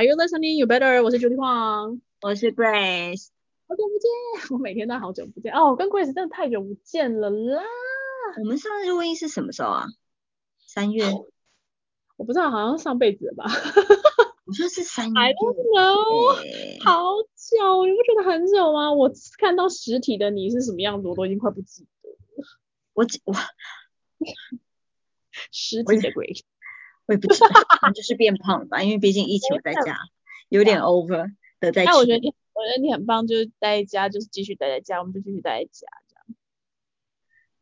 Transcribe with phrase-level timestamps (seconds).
[0.00, 0.56] Are you listening?
[0.56, 1.02] You better.
[1.02, 3.28] 我是 Judy Huang，我是 Grace。
[3.68, 4.08] 好久不见，
[4.48, 5.66] 我每天都好久不见哦。
[5.66, 7.62] 我跟 Grace 真的太久不见了啦。
[8.38, 9.84] 我们上次录音是什么时候啊？
[10.66, 11.04] 三月？
[12.16, 13.44] 我不知道，好像上辈子了吧。
[14.46, 15.20] 我说是三月。
[15.20, 16.82] I don't know。
[16.82, 17.02] 好
[17.36, 18.94] 久，你不觉得很久吗？
[18.94, 22.46] 我看到实体的你是什么样子，我都已经快不记得了。
[22.94, 23.34] 我我
[25.52, 26.40] 实体的 Grace。
[27.10, 29.98] 我也不知道，就是变胖了吧，因为毕竟疫情在家，
[30.48, 31.82] 有点 over 的在。
[31.82, 36.36] 那我觉得你，我觉得你很棒，就是待在家，就是继续待在家，我们就继续待在家这样。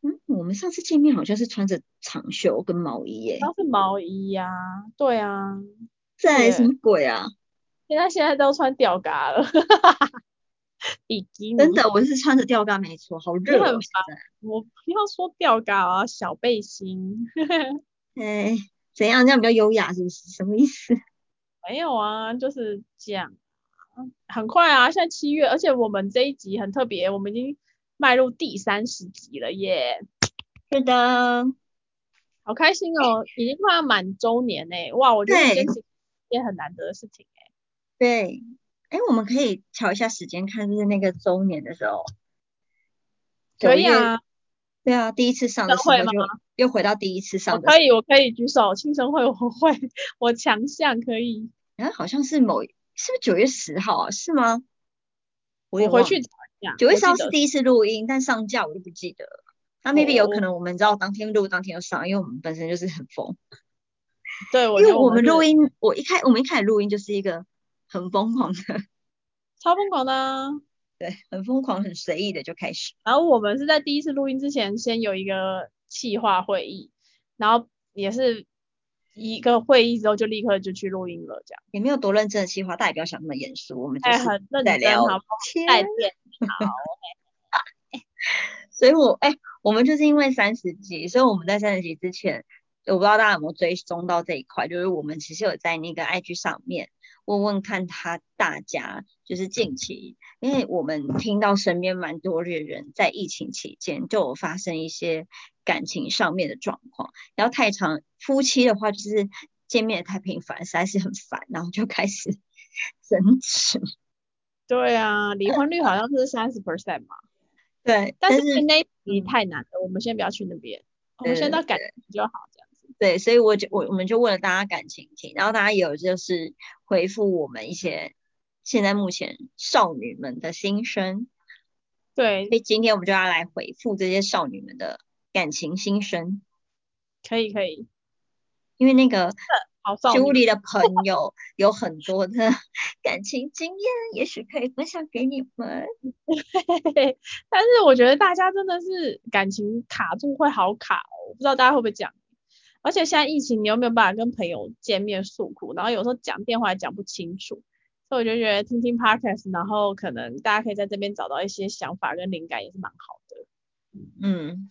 [0.02, 3.38] 嗯，我们上次见面好像是穿着长袖跟毛衣耶。
[3.40, 4.50] 那是毛衣呀，
[4.98, 5.58] 对啊。
[6.18, 7.24] 这什么鬼啊？
[7.88, 9.46] 现在现在都穿吊嘎了。
[11.06, 11.56] 比基尼。
[11.56, 13.78] 真的，我是穿着吊嘎没错，好热哦。
[14.40, 17.26] 我不要说吊嘎啊，小背心。
[18.14, 18.58] 哎。
[18.98, 19.24] 怎样？
[19.24, 20.28] 这样比较优雅是不是？
[20.30, 20.92] 什么意思？
[21.68, 23.36] 没有啊，就是这样。
[24.26, 27.56] 很快啊，现在七月，而且我们这一集很特别，我们已经
[27.96, 30.04] 迈入第三十集了耶。
[30.72, 31.46] 是的，
[32.42, 34.74] 好开心哦，已经快要满周年呢。
[34.94, 37.50] 哇，我觉得坚持一件很难得的事情哎。
[37.98, 38.42] 对，
[38.88, 42.04] 哎，我们可以调一下时间，看就是那个周年的时候。
[43.58, 44.20] 可以啊。
[44.84, 46.10] 对啊，第一次上的时候就
[46.56, 47.68] 又回到第一次上的。
[47.68, 48.74] 可以，我可以举手。
[48.74, 49.78] 庆生会我会，
[50.18, 51.50] 我强项可以。
[51.76, 54.10] 哎，好像是某，是不是九月十号啊？
[54.10, 54.62] 是吗？
[55.70, 56.28] 我回去查
[56.60, 56.74] 一下。
[56.76, 59.44] 九月十号是第一次录音，但上架我就不记得了。
[59.84, 63.36] 那 maybe 有可能我们知道当天录当天就上，因为我们本身就是很疯。
[64.52, 67.44] 对，我因为我们录音，我一开我们一开始录音就是一个
[67.88, 68.60] 很疯狂的，
[69.60, 70.50] 超疯狂的。
[70.98, 72.94] 对，很疯狂、很随意的就开始。
[73.04, 76.90] 然后我们是在第一次录音之前，先有一个企划会议，
[77.36, 78.46] 然后也是
[79.14, 81.62] 一个会议之后就立刻就去录音了，这样。
[81.70, 85.04] 也没有多认真的企划，大家也不要想那么严肃，我们就是很认真，聊
[85.52, 85.84] 天。
[86.48, 86.66] 好。
[88.70, 92.44] 所以我哎，我们就是因为三十集，所以我们在三十集之前，
[92.86, 96.90] 我不知道大家有没有追踪到这一块，就是我们其实有在那个 IG 上面。
[97.28, 105.26] 问问看他大家就是近期，因为我们听到身边蛮多的人在疫情期间就有发生一些
[105.62, 109.28] 感情上面的状况，然后太长夫妻的话就是
[109.66, 112.30] 见面太频繁，实在是很烦，然后就开始
[113.06, 113.78] 争执。
[114.66, 117.16] 对啊，离婚率好像是三十 percent 嘛。
[117.82, 120.82] 对，但是那题太难了，我们先不要去那边，
[121.18, 122.47] 我们先到感情就好。
[122.98, 126.54] 对，所以我就我我们就问了大家感情题，然后大家有就是
[126.84, 128.14] 回复我们一些
[128.64, 131.28] 现在目前少女们的心声。
[132.14, 134.98] 对，所以今天我们就要来回复这些少女们的
[135.32, 136.42] 感情心声。
[137.28, 137.86] 可以可以，
[138.76, 139.32] 因为那个
[140.14, 142.34] 朱莉的朋友有很多的
[143.02, 145.86] 感情经验，也许可以分享给你们。
[147.48, 152.12] 但是我觉得大家真的是感情卡住会好卡哦，我不知道大家会不会讲。
[152.80, 157.62] 而且现在疫情，你又没有办法跟朋友见面诉苦，然后有时候讲电话也讲不清楚，
[158.08, 163.46] 所以我就觉得听听 podcast，然后可能大家可以在这边找到一些想法跟灵感，也是蛮好的。
[164.22, 164.70] 嗯，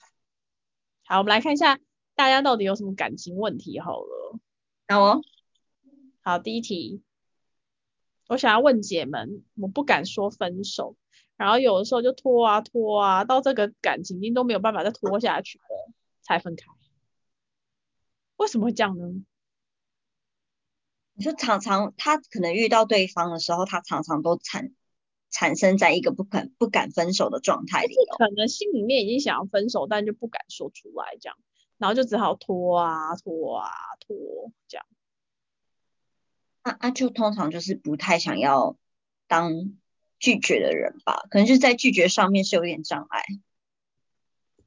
[1.05, 1.79] 好，我们来看一下
[2.15, 4.39] 大家到底有什么感情问题好了。
[4.87, 5.21] 好哦，
[6.23, 7.01] 好，第一题，
[8.27, 10.95] 我想要问姐们，我不敢说分手，
[11.35, 15.91] 然后有的时候就拖啊拖啊，到这个感情已经都没有办法再拖下去了，
[16.21, 16.65] 才分开。
[18.37, 19.05] 为什么会这样呢？
[21.13, 24.71] 你说常常他可能遇到对方的时候，他常常都产
[25.31, 31.37] 产生在一个不肯不敢分手的状态里，可能心里面已经想要分手，但就不敢说出来，这样，
[31.77, 34.85] 然后就只好拖啊拖啊拖，这样。
[36.63, 38.77] 那那就通常就是不太想要
[39.27, 39.73] 当
[40.19, 43.23] 拒绝的人吧，可能就是在拒绝上面是有点障碍。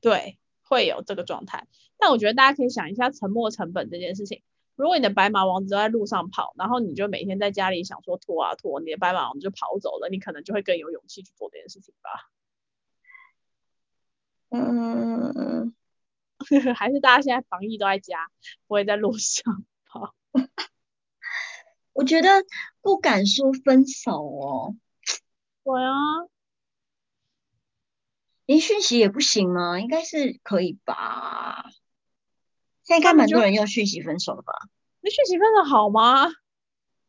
[0.01, 0.37] 对。
[0.63, 1.67] 会有这个状态，
[2.01, 4.43] 但我觉得大家可以想一下沉没成本这件事情。
[4.75, 12.31] 如果你的白马王子都在路上跑，然后你就每天在家里想说拖啊拖，你的白马王子就跑走了，你可能就会更有勇气去做这件事情吧。
[14.57, 15.75] 嗯，
[16.75, 18.31] 还是大家现在防疫都在家，
[18.67, 20.15] 不会在路上跑。
[21.93, 22.29] 我觉得
[22.81, 24.75] 不敢说分手哦。
[25.63, 25.93] 对啊。
[28.47, 29.79] 连讯息也不行吗？
[29.79, 31.67] 应该是可以吧。
[32.91, 34.53] 现在应该蛮多人用讯息分手了吧？
[35.01, 36.25] 那讯息分手好吗？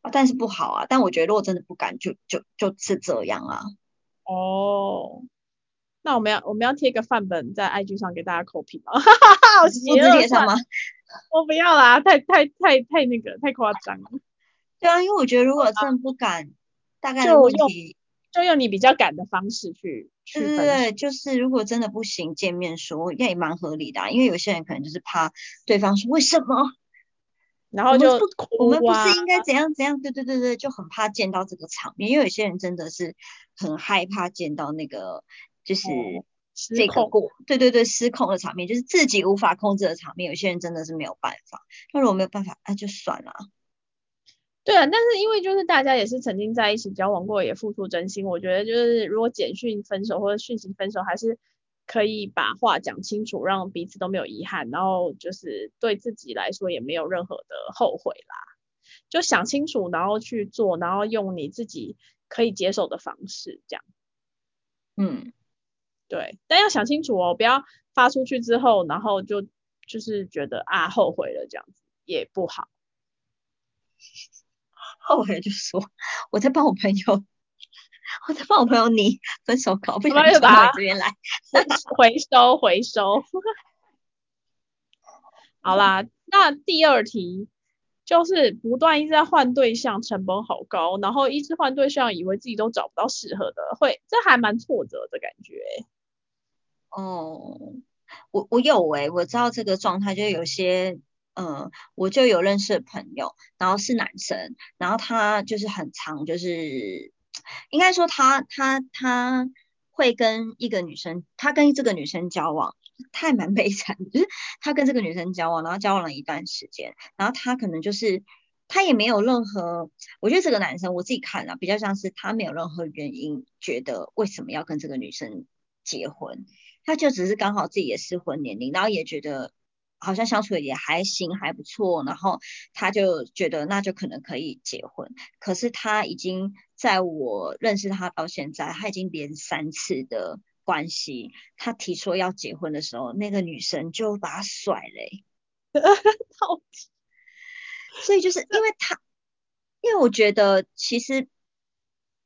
[0.02, 0.86] 啊，但是不好啊。
[0.88, 3.62] 但我觉得如果真的不敢，就就就是这样啊。
[4.22, 5.24] 哦，
[6.02, 8.92] 那我们要我们要贴个范本在 IG 上给大家 copy 吗？
[8.92, 9.80] 哈哈哈，复制
[10.12, 10.54] 贴上吗？
[11.34, 14.08] 我不要啦，太太太太那个太夸张了。
[14.78, 16.52] 对啊，因为我觉得如果真的不敢，
[17.00, 17.68] 大概就用，
[18.30, 20.66] 就用你比较敢的方式去去对对。
[20.66, 25.32] 对，就是如果真的不行，见面说那也蛮合理的、啊，因为有些人可能就是怕
[25.66, 26.70] 对方说为什么
[27.70, 28.26] 然后就不
[28.58, 30.00] 我们不是应该怎样怎样？
[30.00, 33.16] 对对对对，就很怕见到这个场面，因为有些人真的是
[33.56, 35.24] 很害怕见到那个
[35.64, 36.24] 就是哦
[36.54, 41.62] 失这个控过，对对对，失控的场面，就是自己无法控制的场面，有些人真的是没有办法。
[41.94, 43.32] 那如果没有办法，那就算了。
[44.64, 51.38] 对啊，但是因为就是大家也是曾经在一起交往过，也付出真心，我觉得就是如果简讯分手或者讯息分手，还是
[51.86, 58.36] 可以把话讲清楚，让彼此都没有遗憾，然后就是对自己来说也没有任何的后悔啦。
[59.08, 61.96] 就想清楚，然后去做，然后用你自己
[62.28, 63.84] 可以接受的方式，这样
[64.96, 65.32] 嗯，
[66.08, 66.38] 对。
[66.46, 67.64] 但要想清楚哦，不要
[67.94, 69.42] 发出去之后，然后就
[69.88, 72.68] 就是觉得啊后悔了，这样子也不好。
[75.04, 75.82] 后悔就说
[76.30, 77.24] 我在帮我朋友，
[78.28, 81.14] 我在帮我朋友你分手稿，不要小心传到不要就把你这边来。
[81.96, 83.24] 回收回收。
[85.60, 87.48] 好啦，那第二题
[88.04, 95.62] 就是不断一直在换对象，成本好高，然后一直换对象，以为自己都找不到适合的，会这还蛮挫折的感觉。
[96.90, 97.74] 哦，
[98.32, 100.98] 我我有诶、我知道这个状态，就有些，
[101.34, 107.12] 嗯，我就有认识的朋友，然后是男生，然后他就是很长，就是
[107.70, 109.48] 应该说他他他
[109.90, 112.76] 会跟一个女生，他跟这个女生交往，
[113.12, 114.28] 他还蛮悲惨，就是
[114.60, 118.22] 他跟这个女生交往，然后交往了一段时间，然后他可能就是
[118.68, 119.90] 他也没有任何，
[120.20, 125.46] 我觉得这个男生我自己看啊，比较像是他没有任何原因觉得为什么要跟这个女生
[125.84, 126.46] 结婚。
[126.84, 129.52] 他就只是刚好自己也适婚年龄，然后也觉得
[130.04, 132.40] 好像相处的也还行，还不错，然后
[132.74, 135.08] 他就觉得那就可能可以结婚。
[135.38, 145.24] 可是他已经在我认识他到现在，他已经连三次的关系，他提出要结婚的时候，那个女生就把他甩嘞、
[145.72, 146.88] 到底
[148.04, 149.00] 所以就是因为他，
[149.80, 151.28] 因为我觉得其实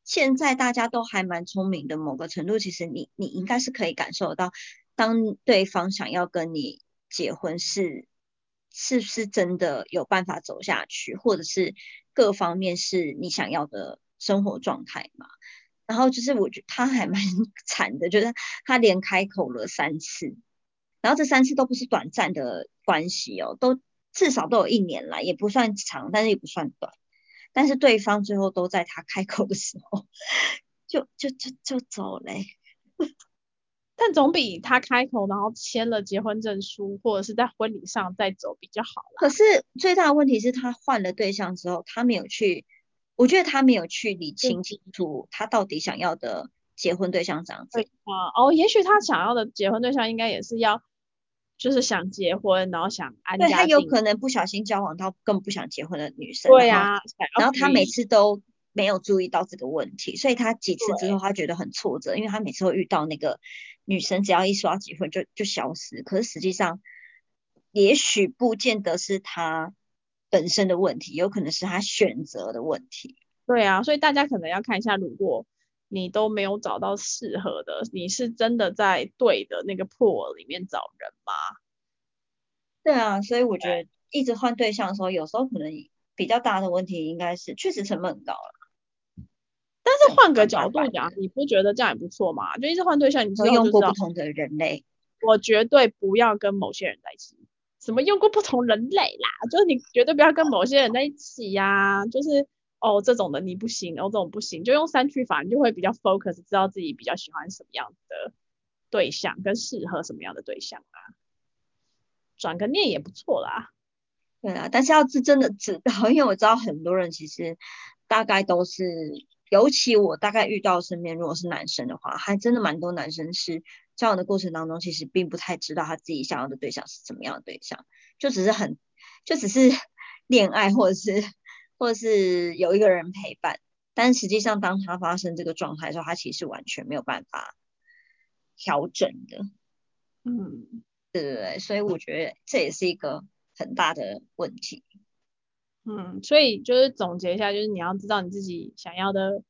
[0.04, 4.52] 现在大家都还蛮聪明的，某个程度，其实你你应该是可以感受到，
[4.94, 6.80] 当对方想要跟你
[7.10, 8.08] 结婚是
[8.72, 11.74] 是不是真的有办法走下去，或者是
[12.12, 15.26] 各方面是你想要的生活状态嘛。
[15.86, 17.22] 然后就是我觉得他还蛮
[17.64, 20.36] 惨的，就是他连开口了三次，
[21.00, 23.80] 然后这三次都不是短暂的关系哦，都
[24.12, 26.92] 至少都有一年了，也不算长，但是也不算短。
[27.52, 30.06] 但是对方最后都在他开口的时候，
[30.88, 32.46] 就就就就走嘞、
[33.96, 39.16] 但总比他开口然后签了结婚证书，或者是在婚礼上再走比较好啦。
[39.16, 39.42] 可是
[39.78, 42.66] 最大的问题是他换了对象之后，他没有去，
[43.16, 50.82] 我觉得他没有去理清清楚他到底想要的结婚对象长怎对啊，哦，也许他想要的结婚对象应该也是要，
[51.56, 57.00] 就是想结婚，然后想安家对他有可能不小心交往到更不想结婚的女生，对啊，
[57.38, 58.42] 然后他每次都
[58.74, 63.40] 没有注意到这个问题，所以他几次之对后他觉得很挫折，因为他每次会遇到那个
[63.86, 66.02] 女生，只要一说要结婚就就消失。
[66.02, 66.82] 可是实际上，
[67.72, 69.72] 也许不见得是她
[70.28, 73.16] 本身的问题，有可能是她选择的问题。
[73.46, 75.46] 对啊，所以大家可能要看一下，如果
[75.88, 81.32] 你都没有找到适合的，你是真的在对的那个 pool 里面找人吗？
[82.82, 85.70] 对啊，所以我觉得一直换对象的时候，有时候可能
[86.16, 88.55] 比较大的问题应该是确实成本很高了。
[89.86, 92.56] 但是换个角度讲，你不觉得这样也不错吗？
[92.58, 94.84] 就一直换对象，你知道用过不同的人类，
[95.24, 97.36] 我绝对不要跟某些人在一起。
[97.78, 102.48] 什么用过不同人类啦，就是你绝对不要跟某些人在一起呀、就是
[102.80, 108.32] 哦这种的你不行，哦这种不行，就用三去法，你就会比较 focus，知道自己比较喜欢什么样的
[108.90, 110.98] 对象，跟适合什么样的对象啊。
[112.36, 113.70] 转个念也不错啦。
[114.42, 117.56] 对啊，但是要是真的知道，因为我知道很多人其实
[118.08, 118.82] 大概都是，
[119.50, 123.62] 尤其我大概遇到身边如果是男生的话，还真的蛮多男生是
[123.94, 127.86] 交往的过程当中，其实并不太知道他自己想要的对象是怎么样的对象，
[128.18, 128.76] 就只是很，
[129.24, 129.70] 就只是
[130.26, 131.22] 恋爱或者是
[131.78, 133.60] 或者是有一个人陪伴，
[133.94, 137.54] 但实际上当他发生这个状态的时候，他其实完全没有办法
[138.56, 139.42] 调整的。
[140.24, 143.24] 嗯，对对对，所以我觉得这也是一个
[143.56, 144.82] 很大的问题。
[145.86, 149.42] 嗯，所以就是总结一下，就是你要知道你自己想要的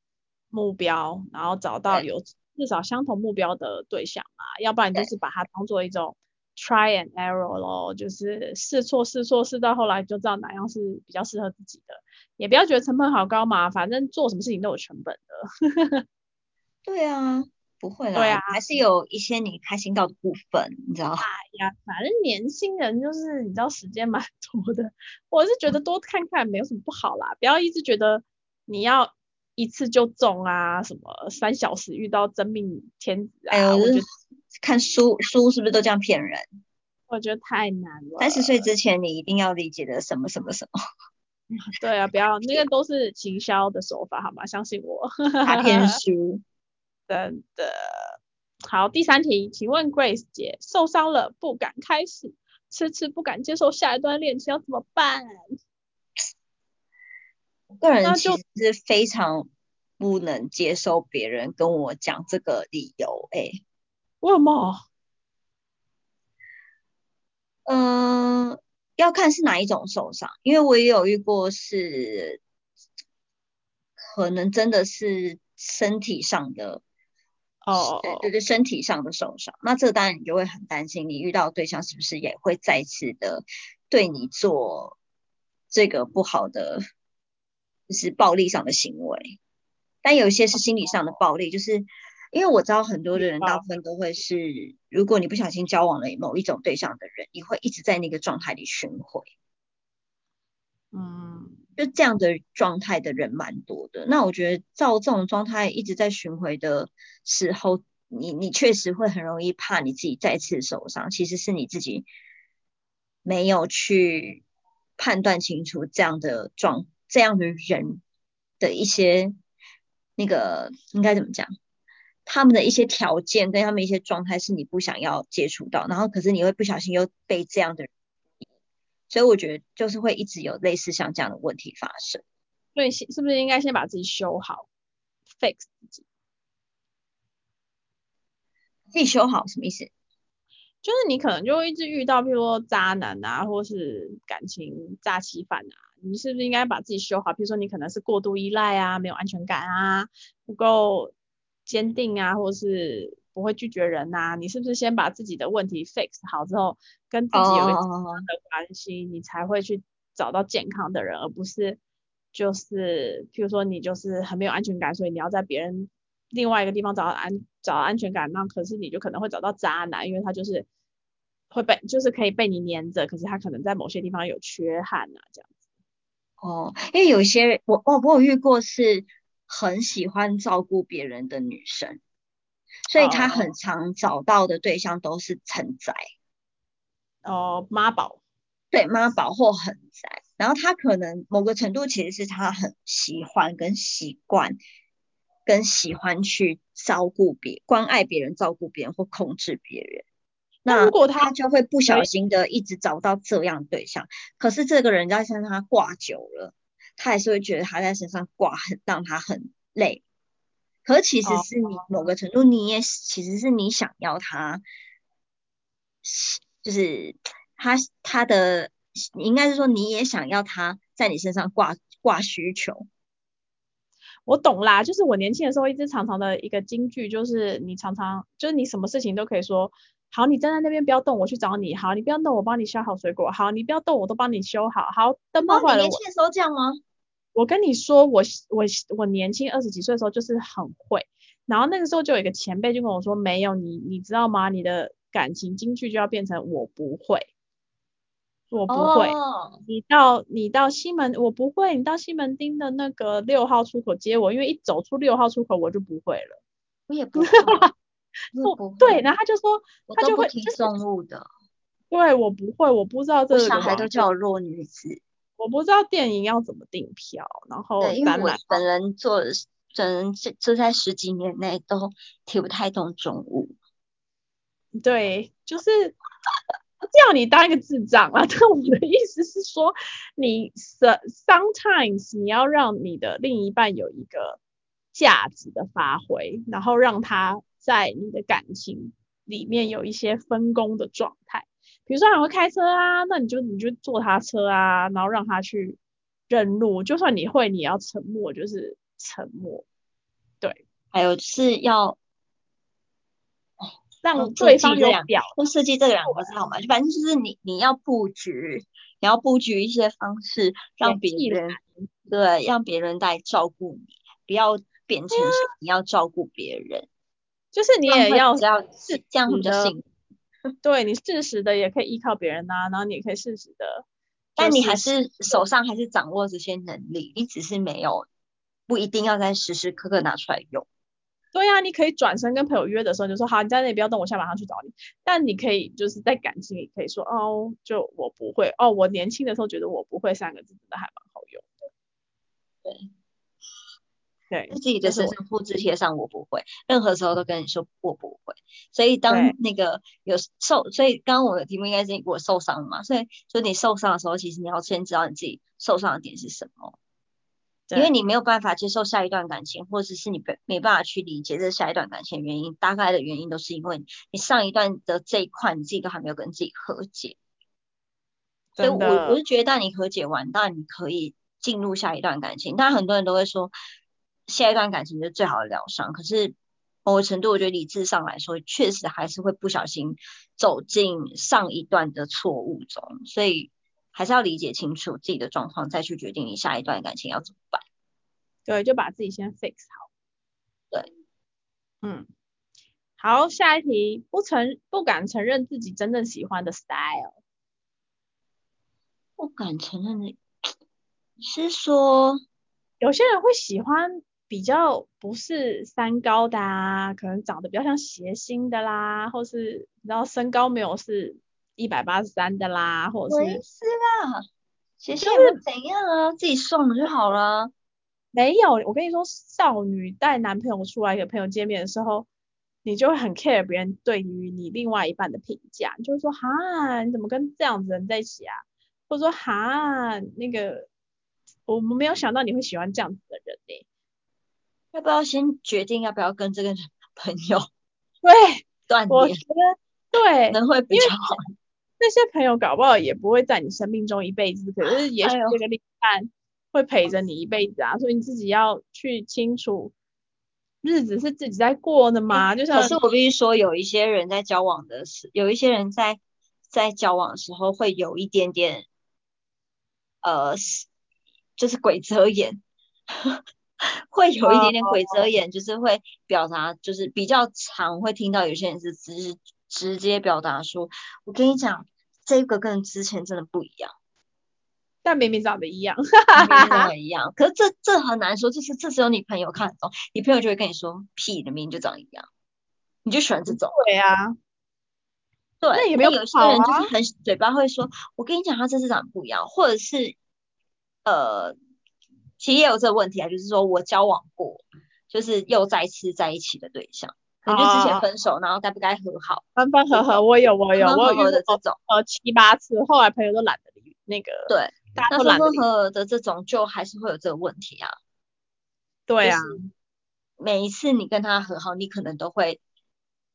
[0.51, 2.21] 目标，然后找到有
[2.57, 6.17] 至少相同目标的对象嘛，要不然你就是把它当做一种
[6.57, 11.95] try and error 咯，就是试错试错试到后来就知道哪样是比较适合自己的，
[12.37, 16.07] 也不要觉得成本好高嘛，反正做什么事情都有成本的。
[16.85, 17.43] 对啊，
[17.79, 21.11] 不会啦，对啊还是有一些你开心到的部分，你知道。
[21.11, 21.17] 哎
[21.59, 24.93] 呀，反正年轻人就是你知道时间蛮多的，
[25.29, 28.23] 我是觉得多看看没有什么不好啦，不要一直觉得
[28.65, 29.15] 你要
[29.55, 34.01] 一次就中啊，什么三小时遇到真命天子啊，哎呦，我觉得
[34.61, 36.39] 看书书是不是都这样骗人？
[37.09, 38.19] 我觉得太难了。
[38.19, 40.81] 三十岁之前你一定要理解的什么什么什么
[41.81, 44.45] 对啊，不要那个 都是行销的手法好吗？
[44.47, 45.09] 相信我。
[45.33, 46.41] 诈骗 书。
[47.07, 47.73] 真的。
[48.69, 52.35] 好，第三题，请问 Grace 姐受伤了不敢开始，
[52.71, 55.25] 迟迟不敢接受下一段恋情要怎么办？
[57.69, 59.49] 我个人其实是非常
[59.97, 63.51] 不能接受别人跟我讲这个理由，哎，
[64.21, 64.75] 为什么？
[67.65, 68.61] 嗯、
[68.95, 72.41] 要看是哪一种受伤，因为我也有遇过是，
[73.95, 76.83] 可能真的是身体上的，
[77.67, 83.45] 哦对对对，身体上的受伤，那这个当然你就会很担心，你遇到对象是不是也会再次的
[83.89, 84.99] 对你做
[85.69, 86.81] 这个不好的，
[87.89, 89.41] 就是暴力上的行为。
[90.01, 91.85] 但有一些是心理上的暴力，就是
[92.31, 99.23] 因为我知道很多的人，大部分都会是，如果你不小心交往了某一种对象的人，你会一直在那个状态里巡回。
[100.93, 101.26] 嗯，
[101.77, 104.07] 就这样的状态的人蛮多的。
[104.07, 106.89] 那我觉得照这种状态一直在巡回的
[107.25, 112.05] 时候，你你确实会很容易怕你自己再次受伤，其实是你自己
[113.23, 114.45] 没有去
[114.97, 118.01] 判断清楚这样的状这样的人
[118.59, 119.35] 的一些
[120.15, 121.47] 那个应该怎么讲？
[122.25, 127.87] 他们的一些条件跟他们一些状态是你不想要接触到，然后可是你会不小心又被这样的，
[129.17, 132.23] 所以我觉得就是会一直有类似像这样的问题发生。
[132.75, 134.69] 所以是是不是应该先把自己修好
[135.41, 136.05] ，fix 自己？
[138.91, 139.87] 自己修好什么意思？
[140.83, 147.33] 就是你可能就会一直遇到，比如说渣男啊，或是感情诈欺犯啊，你是不是应该把自己修好？
[147.33, 150.11] 比如说你可能是过度依赖啊，没有安全感啊，
[150.45, 151.15] 不够
[151.65, 156.79] 坚定啊，或是不会拒绝人呐、你是不是先把自己的问题 fix 好之后，
[157.11, 159.83] 跟自己有一个健康哦，的关系，你才会去
[160.15, 161.79] 找到健康的人，而不是
[162.33, 165.91] 就是譬如说你就是很没有安全感，所以你要在别人
[166.31, 170.65] 另外一个地方找到安找到安全感，那可是你就可能会找到渣男，因为他就是
[171.51, 175.69] 会被就是可以被你黏着，可是他可能在某些地方有缺憾啊，这样子。
[176.41, 179.05] 哦，因为有些我我我有遇过是
[179.45, 182.01] 很喜欢照顾别人的女生，
[182.91, 185.95] 所以她哦很常找到的对象都是承载，
[187.23, 188.21] 哦，妈宝，
[188.71, 194.57] 对妈宝或很宅，然后他可能某个程度其实是他很喜欢跟习惯
[195.45, 200.05] 跟喜欢去照顾别关爱别人、照顾别人或控制别人。
[200.63, 206.53] 那如果他他就会不小心的一直找到这样的对象，可是这个人在身上挂久了，
[206.97, 210.03] 他还是会觉得他在身上挂很让他很累。
[210.87, 214.63] 可其实是你某个程度你也其实是你想要他，
[216.63, 217.17] 就是
[217.57, 217.75] 他
[218.05, 218.71] 他的
[219.19, 222.87] 应该是说你也想要他在你身上挂挂需求。
[224.25, 229.73] 我懂啦，就是我年轻的时候一直常常的一个金句，就是你常常就是你什么事情都可以说，
[230.13, 236.71] 好，你站在那边不要动，我去找你，好，你不要动，我帮你削好水果，好，你不要动，我都帮你修好，好，灯泡哦，坏了我你年轻的时候这样吗？
[237.37, 238.65] 我跟你说，我我
[238.97, 241.07] 我年轻二十几岁的时候就是很会，
[241.45, 244.49] 然后那个时候就有一个前辈就跟我说，没有你你知道吗？
[244.49, 247.27] 你的感情金句就要变成我不会，
[248.49, 249.11] 我不会。
[249.11, 251.77] 哦，你到你到西门，我不会。
[251.77, 256.43] 你到西门町的那个六号出口接我，因为一走出六号出口我就不会了。
[256.87, 257.27] 我也不会，
[258.33, 259.61] 我也不会，对，然后他就说，
[259.95, 261.27] 他就会，就是重物的，
[261.91, 265.03] 对我不会，我不知道这个小孩都叫我弱女子。
[265.37, 269.23] 我不知道电影要怎么订票，然后对，因为我本人做
[269.77, 271.93] 本人这这在十几年内都
[272.25, 273.51] 提不太动重物。
[274.83, 275.95] 对，就是
[277.07, 278.25] 叫你当一个智障啊。
[278.29, 279.75] 但我的意思是说，
[280.15, 284.39] 你 sometimes 你要让你的另一半有一个
[284.93, 288.93] 价值的发挥，然后让他在你的感情
[289.25, 291.47] 里面有一些分工的状态。
[291.87, 295.79] 比如说他会开车啊，那你就你就坐他车啊，然后让他去
[296.27, 296.83] 认路。
[296.83, 299.65] 就算你会，你也要沉默，就是沉默。
[300.41, 301.97] 对，还有就是要
[304.03, 306.61] 让对方有两表，或设计这两个字好吗？
[306.61, 308.65] 就反正就是你你要布局，
[309.01, 311.51] 你要布局一些方式，让别人
[312.11, 313.95] 对让别人来照顾你，
[314.27, 316.89] 不要变成是你要照顾别人，
[317.53, 319.85] 就是你也要要是这样的幸福。
[320.63, 323.85] 对你适时的也可以依靠别人呐、然后你也可以适时的，
[324.35, 328.07] 但你还是手上还是掌握这些能力，你只是没有
[328.67, 330.67] 不一定要在时时刻刻拿出来用。
[331.33, 334.73] 对呀、你可以转身跟朋友约的时候，你就说好，你在那里不要动，我现在马上去找你。
[335.05, 341.73] 但你可以就是在感情里可以说哦，就我不会哦，我年轻的时候觉得我不会三个字真的还蛮好用的。
[342.63, 342.91] 对
[344.29, 348.35] 对自己的身上复制贴上我不会，任何时候都跟你说我不会。
[348.73, 356.79] 所以对当那个有受，所以刚刚我的题目应该是我受伤了嘛，所以就你受伤的时候，其实你要先知道你自己受伤的点是什么，
[357.71, 367.17] 因为你没有办法接受下一段感情，或者是你没没办法去理解这下一段感情的原因，大概的原因都是因为你上一段的这一块你自己都还没有跟自己和解。
[368.55, 372.57] 所以我我是觉得，当你和解完，当然你可以进入下一段感情。
[372.57, 373.51] 但很多人都会说，
[374.27, 375.93] 下一段感情是最好的疗伤。
[375.93, 376.35] 可是
[376.83, 379.97] 某个程度，我觉得理智上来说，确实还是会不小心
[380.37, 383.01] 走进上一段的错误中。
[383.05, 383.51] 所以
[383.91, 387.63] 还是要理解清楚自己的状况，再去决定你下一段感情要怎么办。
[388.45, 389.91] 对，就把自己先 fix 好。
[390.71, 390.93] 对，
[391.83, 392.07] 嗯，
[392.97, 397.15] 好，下一题，不承不敢承认自己真正喜欢的 style。
[399.17, 400.17] 不敢承认的，
[401.21, 402.21] 是说
[402.79, 411.17] 有些人会喜欢比较不是三高的啊，可能长得比较像谐星的啦，或是然后身高没有是
[411.55, 414.21] 一百八十三的啦，或者是没事啦，
[414.79, 416.13] 谐星会怎样啊？
[416.13, 417.51] 自己送就好了。
[418.11, 418.53] 没有。
[418.67, 422.07] 我跟你说，少女带男朋友出来跟朋友见面的时候，
[422.63, 428.35] 你就会很 care 别人对于你另外一半的评价，你就是说哈，你怎么跟这样子的人在一起啊？
[428.89, 430.69] 或者说哈，那个
[431.45, 433.67] 我们没有想到你会喜欢这样子的人呢、
[434.77, 436.55] 要不要先决定要不要跟这个
[436.95, 437.39] 朋友
[438.03, 438.13] 对，
[438.67, 438.91] 断联？
[438.91, 439.59] 我觉得
[439.91, 441.17] 对可，能会比较好。
[441.79, 446.11] 那些朋友搞不好也不会在你生命中一辈子，可是也许哎呦这个另一半
[446.53, 449.73] 会陪着你一辈子啊，所以你自己要去清楚，
[450.61, 455.99] 日子是自己在过的嘛，就像可是我必须说，有一些人在交往的时，有一些人在
[456.51, 458.67] 在交往的时候会有一点点，
[460.03, 460.67] 呃，是
[461.35, 462.43] 就是鬼遮眼，
[463.91, 469.17] 会有一点点鬼遮眼，就是会表达，就是比较常会听到有些人是直
[469.49, 470.69] 直接表达说，
[471.05, 471.67] 我跟你讲，
[472.05, 473.71] 这个跟之前真的不一样。
[474.83, 482.09] 但明明长得一样，没 有一样，可是这这很难说，就是这只有你朋友看得懂，你朋友就会跟你说，屁，的明明就长一样，
[482.85, 483.51] 你就喜欢这种。
[483.65, 484.15] 对啊，
[485.41, 489.97] 对，那也没有有些人就是啊很嘴巴会说，我跟你讲，他这次长得不一样，或者是
[490.85, 491.35] 呃，
[492.27, 494.41] 其实也有这个问题啊，就是说我交往过，
[494.89, 504.39] 就是又再次在一起的对象，可能就之前哦分手，然后该不该和好，分分合合，我有我有我有的这种，呃七八次，后来朋友都懒得理那个，对，
[504.75, 507.71] 大家那分分都懒得理，合合的这种就还是会有这个问题啊。
[508.87, 509.41] 对啊，就是
[510.17, 512.41] 每一次你跟他和好，你可能都会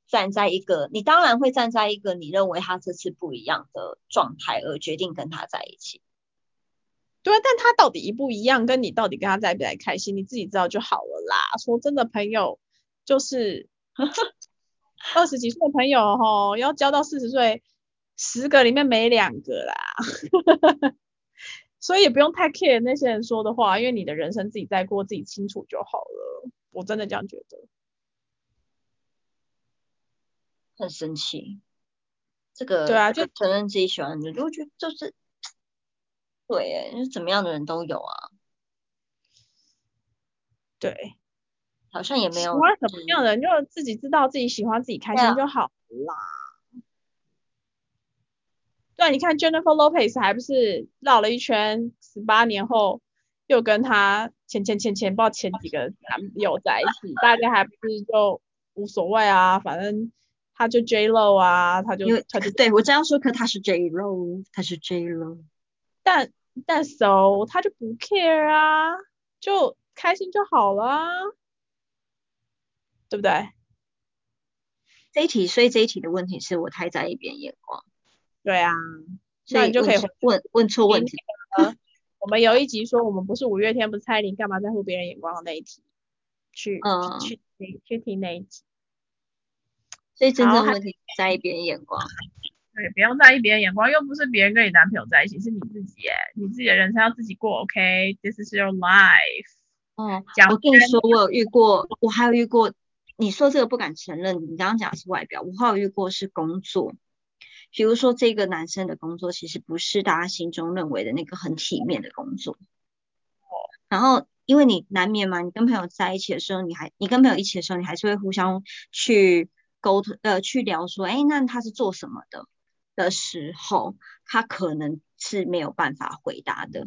[0.07, 6.01] 站在一个，你当然会站在一个你认为他这次不一样的状态而决定跟他在一起。
[7.23, 11.37] 对啊，但他到底一不一样，跟你到底跟他在不在开心，你自己知道就好了啦。
[11.63, 12.59] 说真的，朋友
[13.05, 13.69] 就是
[15.15, 17.63] 二十几岁的朋友吼，要交到四十岁，
[18.17, 19.75] 十个里面没两个啦。
[21.79, 26.49] 所以也不用太 care 那些人说的话，因为你的人生自己在过，自己清楚就好了。
[26.69, 27.57] 我真的这样觉得。
[30.77, 31.59] 很生气，
[32.55, 35.13] 这个对啊就承认自己喜欢的人，我觉得就是
[36.51, 38.29] 对是怎么样的人都有啊，
[40.79, 41.15] 对，
[41.91, 45.71] 好像也没有喜欢什就是么样的人，就自己知道自己喜欢，自己开心就好
[46.05, 46.15] 啦。
[48.95, 53.01] 对啊，你看 Jennifer Lopez 还不是绕了一圈，十八年后
[53.47, 58.41] 又跟他前前前前不知道前几个男友在一起，大家还不是就
[58.73, 60.11] 无所谓啊，反正
[60.53, 65.39] 他就 J Lo 啊，他就他就对我这样说，可他是 J Lo，他是 J Lo，
[66.03, 66.31] 但
[66.65, 68.95] 但 so 他就不 care 啊，
[69.39, 71.09] 就开心就好了啊，
[73.09, 73.49] 对不对？
[75.11, 77.83] 这一题，所以这一题的问题是我太在意别人眼光，
[78.43, 78.71] 对啊，
[79.45, 81.17] 所以那你就可以问问问错问题。
[82.19, 85.83] 我们有一集说我们不是五月天，不是蔡依林，干嘛在乎别人眼光的那一题，
[86.53, 88.61] 去、嗯去听去听那一集。
[90.13, 91.99] 所以真正问题在意别人眼光。
[92.73, 99.51] 对，不用在意别人眼光，又不是别人跟你男朋友在一起，是你自己耶，你自己的人生要自己过，OK？This、is your life。
[99.95, 102.73] 哦，讲我跟你说，我有遇过，我还有遇过，
[103.17, 106.93] 你说这个不敢承认，你刚刚讲的是外表，我还有遇过是工作。
[107.71, 112.57] 比如说这个男生的工作其实不是大家心中认为的那个很体面的工作。
[113.89, 119.49] 然后因为你难免嘛，你跟朋友在一起的时候，你还你跟朋友一起的时候，你还是会互相去
[119.81, 122.45] 沟通呃去聊说，哎，那他是做什么的
[122.95, 126.85] 的时候，他可能是没有办法回答的。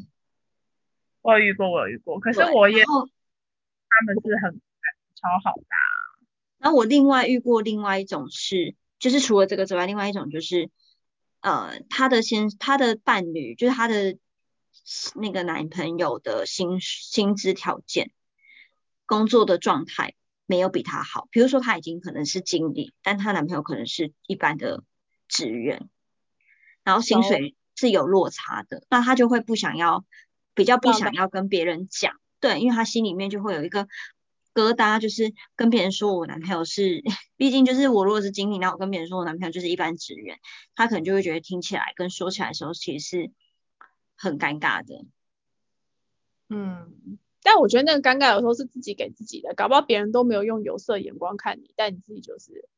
[1.23, 4.61] 我有遇过，我有遇过，可是我也他们是很
[5.15, 5.79] 超好的啊，
[6.59, 10.71] 然后我另外遇过另外一种是，就是除了这个之外，另外一种就是，
[11.41, 14.19] 呃，他的先他的伴侣，就是他的
[15.15, 18.11] 那个男朋友的薪薪资条件、
[19.07, 20.15] 工作的状态
[20.47, 21.29] 没有比他好。
[21.31, 24.83] 比如说他已经可能是经理，但她男朋友可能是一般的
[25.35, 25.89] 职员，
[26.85, 30.05] 然后薪水是有落差的，那他就会不想要，
[30.55, 33.89] 比较不想要跟别人讲，对，因为他心里面就会有一个
[34.55, 37.03] 疙瘩，就是跟别人说我男朋友是，
[37.37, 40.39] 毕竟就是我如果是经理，那我跟别人说我男朋友就是一般职员，
[40.77, 43.33] 他可能就会觉得听起来跟说起来的时候其实是
[44.15, 45.05] 很尴尬的。
[46.49, 52.69] 嗯，但我觉得那个尴尬有时候是自己给自己的，搞不好别人都没有用有色眼光看你，但你自己就是，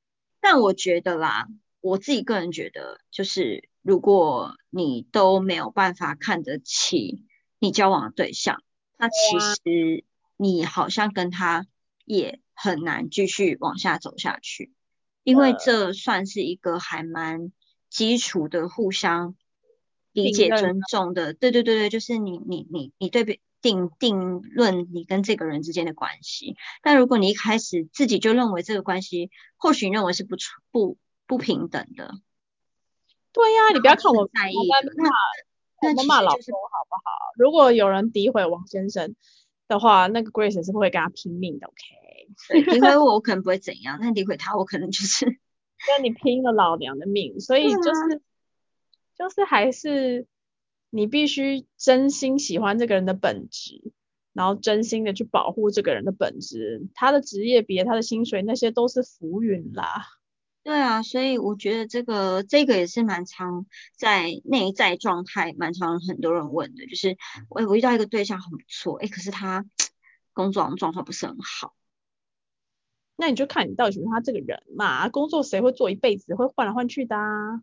[0.41, 1.49] 但我觉得啦，
[1.87, 7.25] 我自己个人觉得，就是如果你都没有办法看得起
[7.61, 8.63] 你交往的对象，
[8.99, 10.05] 那其实
[10.37, 11.67] 你好像跟他
[12.05, 14.73] 也很难继续往下走下去，
[15.23, 17.53] 因为呃这算是一个还蛮
[17.89, 19.37] 基础的互相
[20.13, 21.35] 理解、尊重的。
[21.35, 26.57] 对对对对，就是你你你你对别定定论你跟这个人之间的关系。
[26.83, 32.21] 但如果你一开始自己就认为这个关系，或许你认为是不处不不平等的，
[33.33, 37.33] 对呀、你不要看我很在意我骂我骂老公好不好？
[37.37, 39.15] 如果有人诋毁王先生
[39.69, 41.77] 的话，那个 Grace 是不会跟他拼命的，OK？
[42.49, 45.27] 对诋毁我，我可能不会怎样，但诋毁他，我可能就是
[45.87, 48.23] 跟你拼了老娘的命，所以就是、
[49.19, 50.27] 就是还是
[50.91, 53.93] 你必须真心喜欢这个人的本质，
[54.33, 60.07] 然后真心的去保护这个人的本质，他的职业别、他的薪水那些都是浮云啦。
[60.67, 67.17] 对啊，所以我觉得这个这个也是蛮常在内在状态，蛮常很多人问的，就是
[67.49, 69.65] 我我遇到一个对象很不错，哎，可是他
[70.33, 71.77] 工作状况不是很好。
[73.15, 77.63] 那你就看你到底喜欢他这个人嘛，工作谁会做一辈子，会换来换去的啊。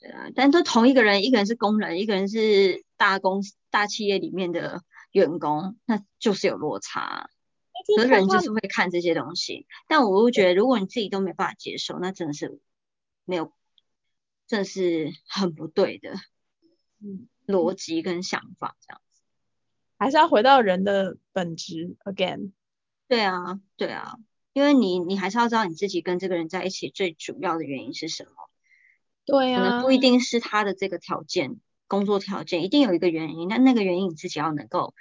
[0.00, 7.30] 对啊，但都同一个人，一个人是工人，一个人是大公大企业里面的员工，那就是有落差。
[7.96, 12.60] 可是人就是会看这些东西，但我会觉得，如果你自己都没办法接受，那真的是
[13.24, 13.52] 没有，
[14.46, 16.14] 真的是很不对的
[17.00, 19.22] 嗯，逻辑跟想法，这样子。
[19.98, 22.52] 还是要回到人的本质 again。
[23.08, 24.16] 对啊，对啊，
[24.52, 28.30] 因为你你还是要知道你自己跟这个人在一起最主要的原因是什么，
[29.24, 34.94] 对啊、可能不一定是他的这个条件，工作条件一定有一个原因，但那个原因你自己要能够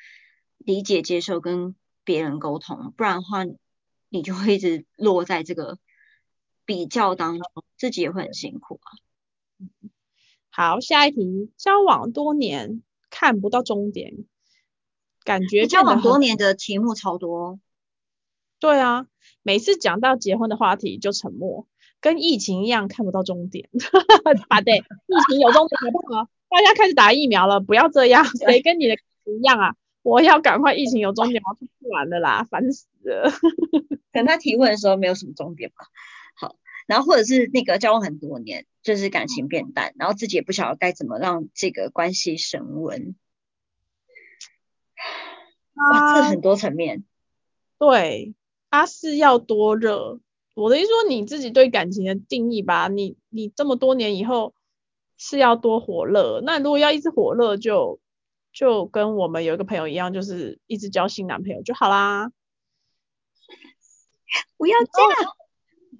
[0.57, 1.75] 理解、接受，跟
[2.07, 3.43] 别人沟通，不然的话，
[4.07, 5.77] 你就会一直落在这个
[6.63, 8.87] 比较当中，自己也会很辛苦啊。
[10.49, 14.13] 好，下一题，交往多年看不到终点，
[15.25, 17.59] 感觉交往多年的题目超多，
[18.61, 19.07] 对啊，
[19.43, 21.67] 每次讲到结婚的话题就沉默，
[21.99, 23.69] 跟疫情一样看不到终点。
[24.47, 26.29] 啊，对，疫情有终点好不好？
[26.47, 29.75] 大家开始打疫苗了，不要这样， 谁跟你的一样啊？
[30.07, 33.29] 我要赶快疫情有终点，我要出去玩了啦，烦死了。
[34.13, 35.85] 可能他提问的时候没有什么终点吧。
[36.33, 43.17] 好，然后或者是那个交往很多年，就是感情变淡，然后自己也不晓得该怎么让这个关系升温。
[45.73, 47.03] 哇，这啊，很多层面。
[47.77, 48.33] 对，
[48.69, 50.21] 他是要多热？
[50.55, 54.55] 我的意思说你自己对感情的定义吧，你你这么多年以后
[55.17, 57.99] 是要多火热，那如果要一直火热就
[58.57, 62.31] 就跟我们有一个朋友一样，就是一直交新男朋友就好啦。
[64.57, 65.31] 不要这样。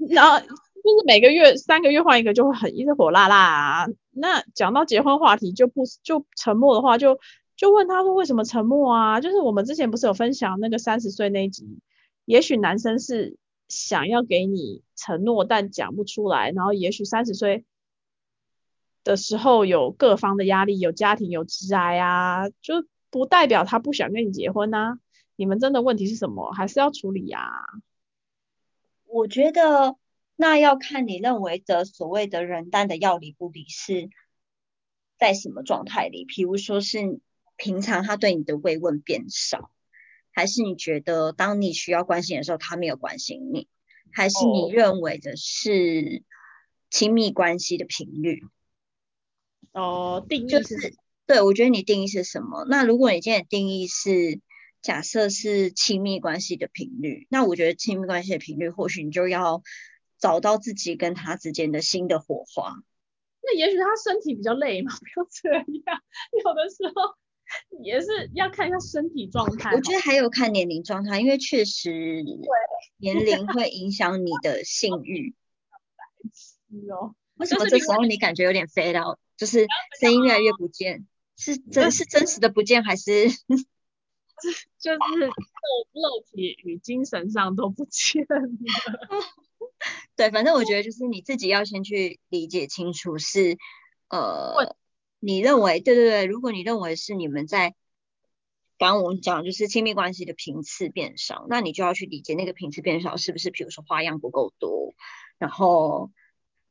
[0.09, 3.87] 然后就是每个月三个月换一个，就会很一直火辣辣啊。
[4.09, 7.19] 那讲到结婚话题就不就沉默的话，就
[7.55, 9.21] 就问他说为什么沉默啊？
[9.21, 11.77] 就是我们之前不是有分享那个三十岁那一集，
[12.25, 17.65] 也许男生是想要给你承诺，但讲不出来，然后也许三十岁
[19.07, 24.99] 的时候有各方的压力，有家庭有职癌啊，就不代表他不想跟你结婚啊。
[25.37, 26.51] 你们真的问题是什么？
[26.51, 27.41] 还是要处理啊？
[29.05, 29.95] 我觉得
[30.35, 34.09] 那要看你认为的所谓的人单的要理不理是
[35.17, 37.21] 在什么状态里，比如说是
[37.55, 39.71] 平常他对你的慰问变少，
[40.33, 43.69] 还是你觉得当你需要关心的时候他没有关心你，
[44.11, 46.23] 还是你认为的是
[46.89, 48.43] 亲密关系的频率？
[49.77, 50.95] 哦，定义就是
[51.27, 52.65] 对我觉得你定义是什么？
[52.67, 54.39] 那如果你今天的定义是
[54.81, 59.61] 假设是亲密关系的频率，那我觉得亲密关系的频率，或许你就要
[60.17, 62.73] 找到自己跟他之间的新的火花。
[63.43, 66.01] 那也许他身体比较累嘛， 不要这样。
[66.43, 67.15] 有的时候
[67.83, 69.71] 也是要看一下身体状态。
[69.75, 72.23] 我觉得还有看年龄状态，因为确实
[72.97, 75.35] 年龄会影响你的性欲。
[76.91, 77.13] 哦。
[77.35, 79.65] 为什么这时候你感觉有点飞到，就是
[79.99, 81.07] 声音越来越不见？
[81.37, 83.29] 是真，是真实的不见， 还是？
[84.79, 85.31] 就是肉
[85.93, 88.41] 肉体与精神上都不见了。
[90.15, 93.57] 对，反正我觉得就是你自己要先去理解清楚，是
[94.09, 94.75] 呃，
[95.19, 97.75] 你认为对对对，如果你认为是你们在
[98.77, 104.93] 刚刚我们讲就是亲密关系的频次变少，那你就要去理解那个频次变少是不是，比如说花样不够多，
[105.39, 106.11] 然后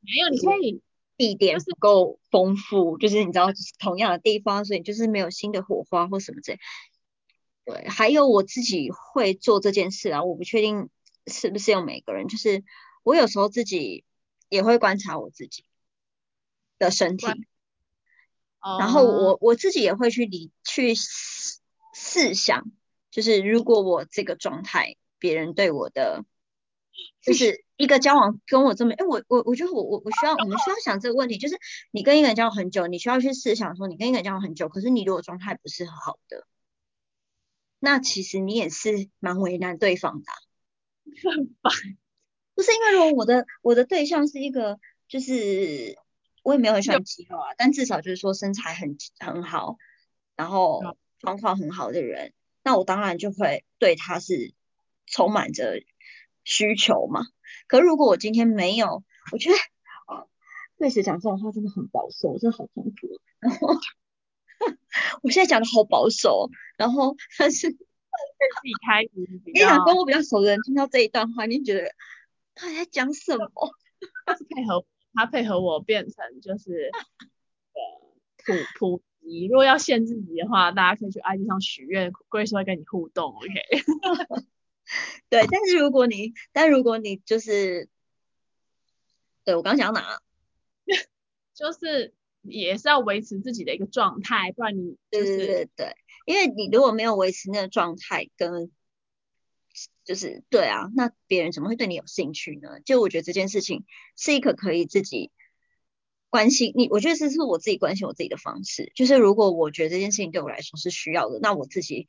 [0.00, 0.80] 没有，你可以
[1.16, 3.46] 地点不够丰富，就是你知道
[3.78, 6.58] 同样的地方，所以就是没有新的火花或什么之类。
[7.64, 10.88] 对，还有我自己会做这件事啊，我不确定
[11.26, 12.62] 是不是有每个人，就是
[13.02, 14.04] 我有时候自己
[14.48, 15.64] 也会观察我自己
[16.78, 17.26] 的身体，
[18.78, 22.70] 然后我我自己也会去理去试想，
[23.10, 26.24] 就是如果我这个状态，别人对我的
[27.22, 31.56] 就是一个交往跟我这么，哎，我我我觉得我我我需要，我们需要想这个问题，就是
[31.90, 36.46] 你跟一个人交往很久，你需要去试想说，你跟一个人交往很久，可是你如果状态不是很好的。
[37.78, 40.32] 那其实你也是蛮为难对方的，
[41.30, 41.72] 很烦。
[42.54, 44.78] 不是因为如果我的我的对象是一个，
[45.08, 45.98] 就是
[46.42, 49.76] 我也没有很喜欢肌肉啊，但至少就是说身材很很好，
[50.36, 52.32] 然后状况很好的人，
[52.62, 54.54] 那我当然就会对他是
[55.06, 55.82] 充满着
[56.46, 57.20] 需求嘛。
[57.68, 59.56] 可如果我今天没有，我觉得
[60.78, 63.20] 对谁讲这种话真的很保守，真的好痛苦。
[63.40, 63.68] 然后。
[65.22, 69.10] 我现在讲的好保守，然后但是对自己开始。
[69.52, 71.92] 你想跟我比较熟的人听到这一段话，你觉得
[72.54, 73.50] 他在讲什么？
[74.24, 76.90] 他是配合他配合我变成就是
[77.74, 77.80] 呃
[78.78, 79.46] 普普及。
[79.46, 83.50] 如果要限制你的话，大家可以去 IG 上许愿，Grace 会跟你互动，OK？
[85.28, 87.88] 对，但是如果你但如果你就是
[89.44, 90.20] 对我刚讲哪？
[91.54, 92.14] 就是。
[92.48, 95.96] 也是要维持自己的一个状态，不然你对对对对，
[96.26, 98.70] 因为你如果没有维持那个状态，跟
[100.04, 102.78] 就是对啊，那别人怎么会对你有兴趣呢？
[102.84, 103.84] 就我觉得这件事情
[104.16, 105.32] 是一个可以自己
[106.30, 108.92] 关心你，我觉得这是我自己关心我自己的方式。
[108.94, 112.06] 就是如果我觉得这件事情对我来说是需要的，那我自己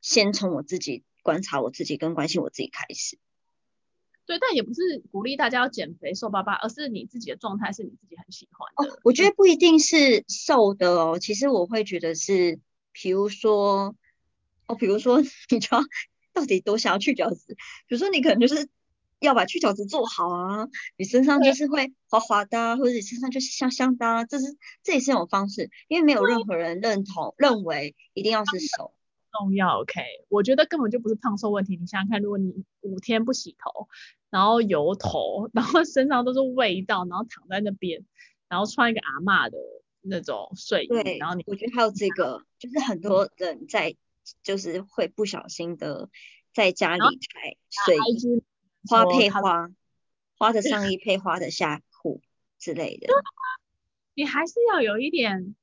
[0.00, 3.18] 先从我自己观察我自己跟关心我自己开始。
[4.26, 8.94] 对，但也不是鼓励大家要减肥瘦巴巴，而是你自己的状态是你自己很喜欢的。
[8.94, 12.60] 哦，我觉得不一定是瘦的哦，其实我会觉得是，
[12.92, 13.96] 比如说，
[14.66, 15.82] 哦，比如说 你就要
[16.32, 17.56] 到底多想要去角质，
[17.88, 18.68] 比如说你可能就是
[19.18, 28.94] 要把去角质做好啊，你身上就是会滑滑的，或者你身上就是香香的，这是这也是一种方式，因为没有任何人认同认为一定要是瘦。
[29.32, 30.02] 重要，OK？
[30.28, 31.76] 我觉得根本就不是胖瘦问题。
[31.76, 33.88] 你想想看，如果你五天不洗头，
[34.30, 38.04] 然后油头， 然后身上都是味道，然后躺在那边，
[38.48, 39.58] 然后穿一个阿嬷的
[40.02, 43.96] 那种睡衣，然后你，我觉得还有这个，就是很多人在
[44.42, 46.08] 就是会不小心的
[46.52, 48.42] 在家里才睡衣，
[48.88, 49.70] 花配花，
[50.36, 52.20] 花的上衣 配花的下裤
[52.58, 53.08] 之类的。
[54.14, 55.54] 你还是要有一点。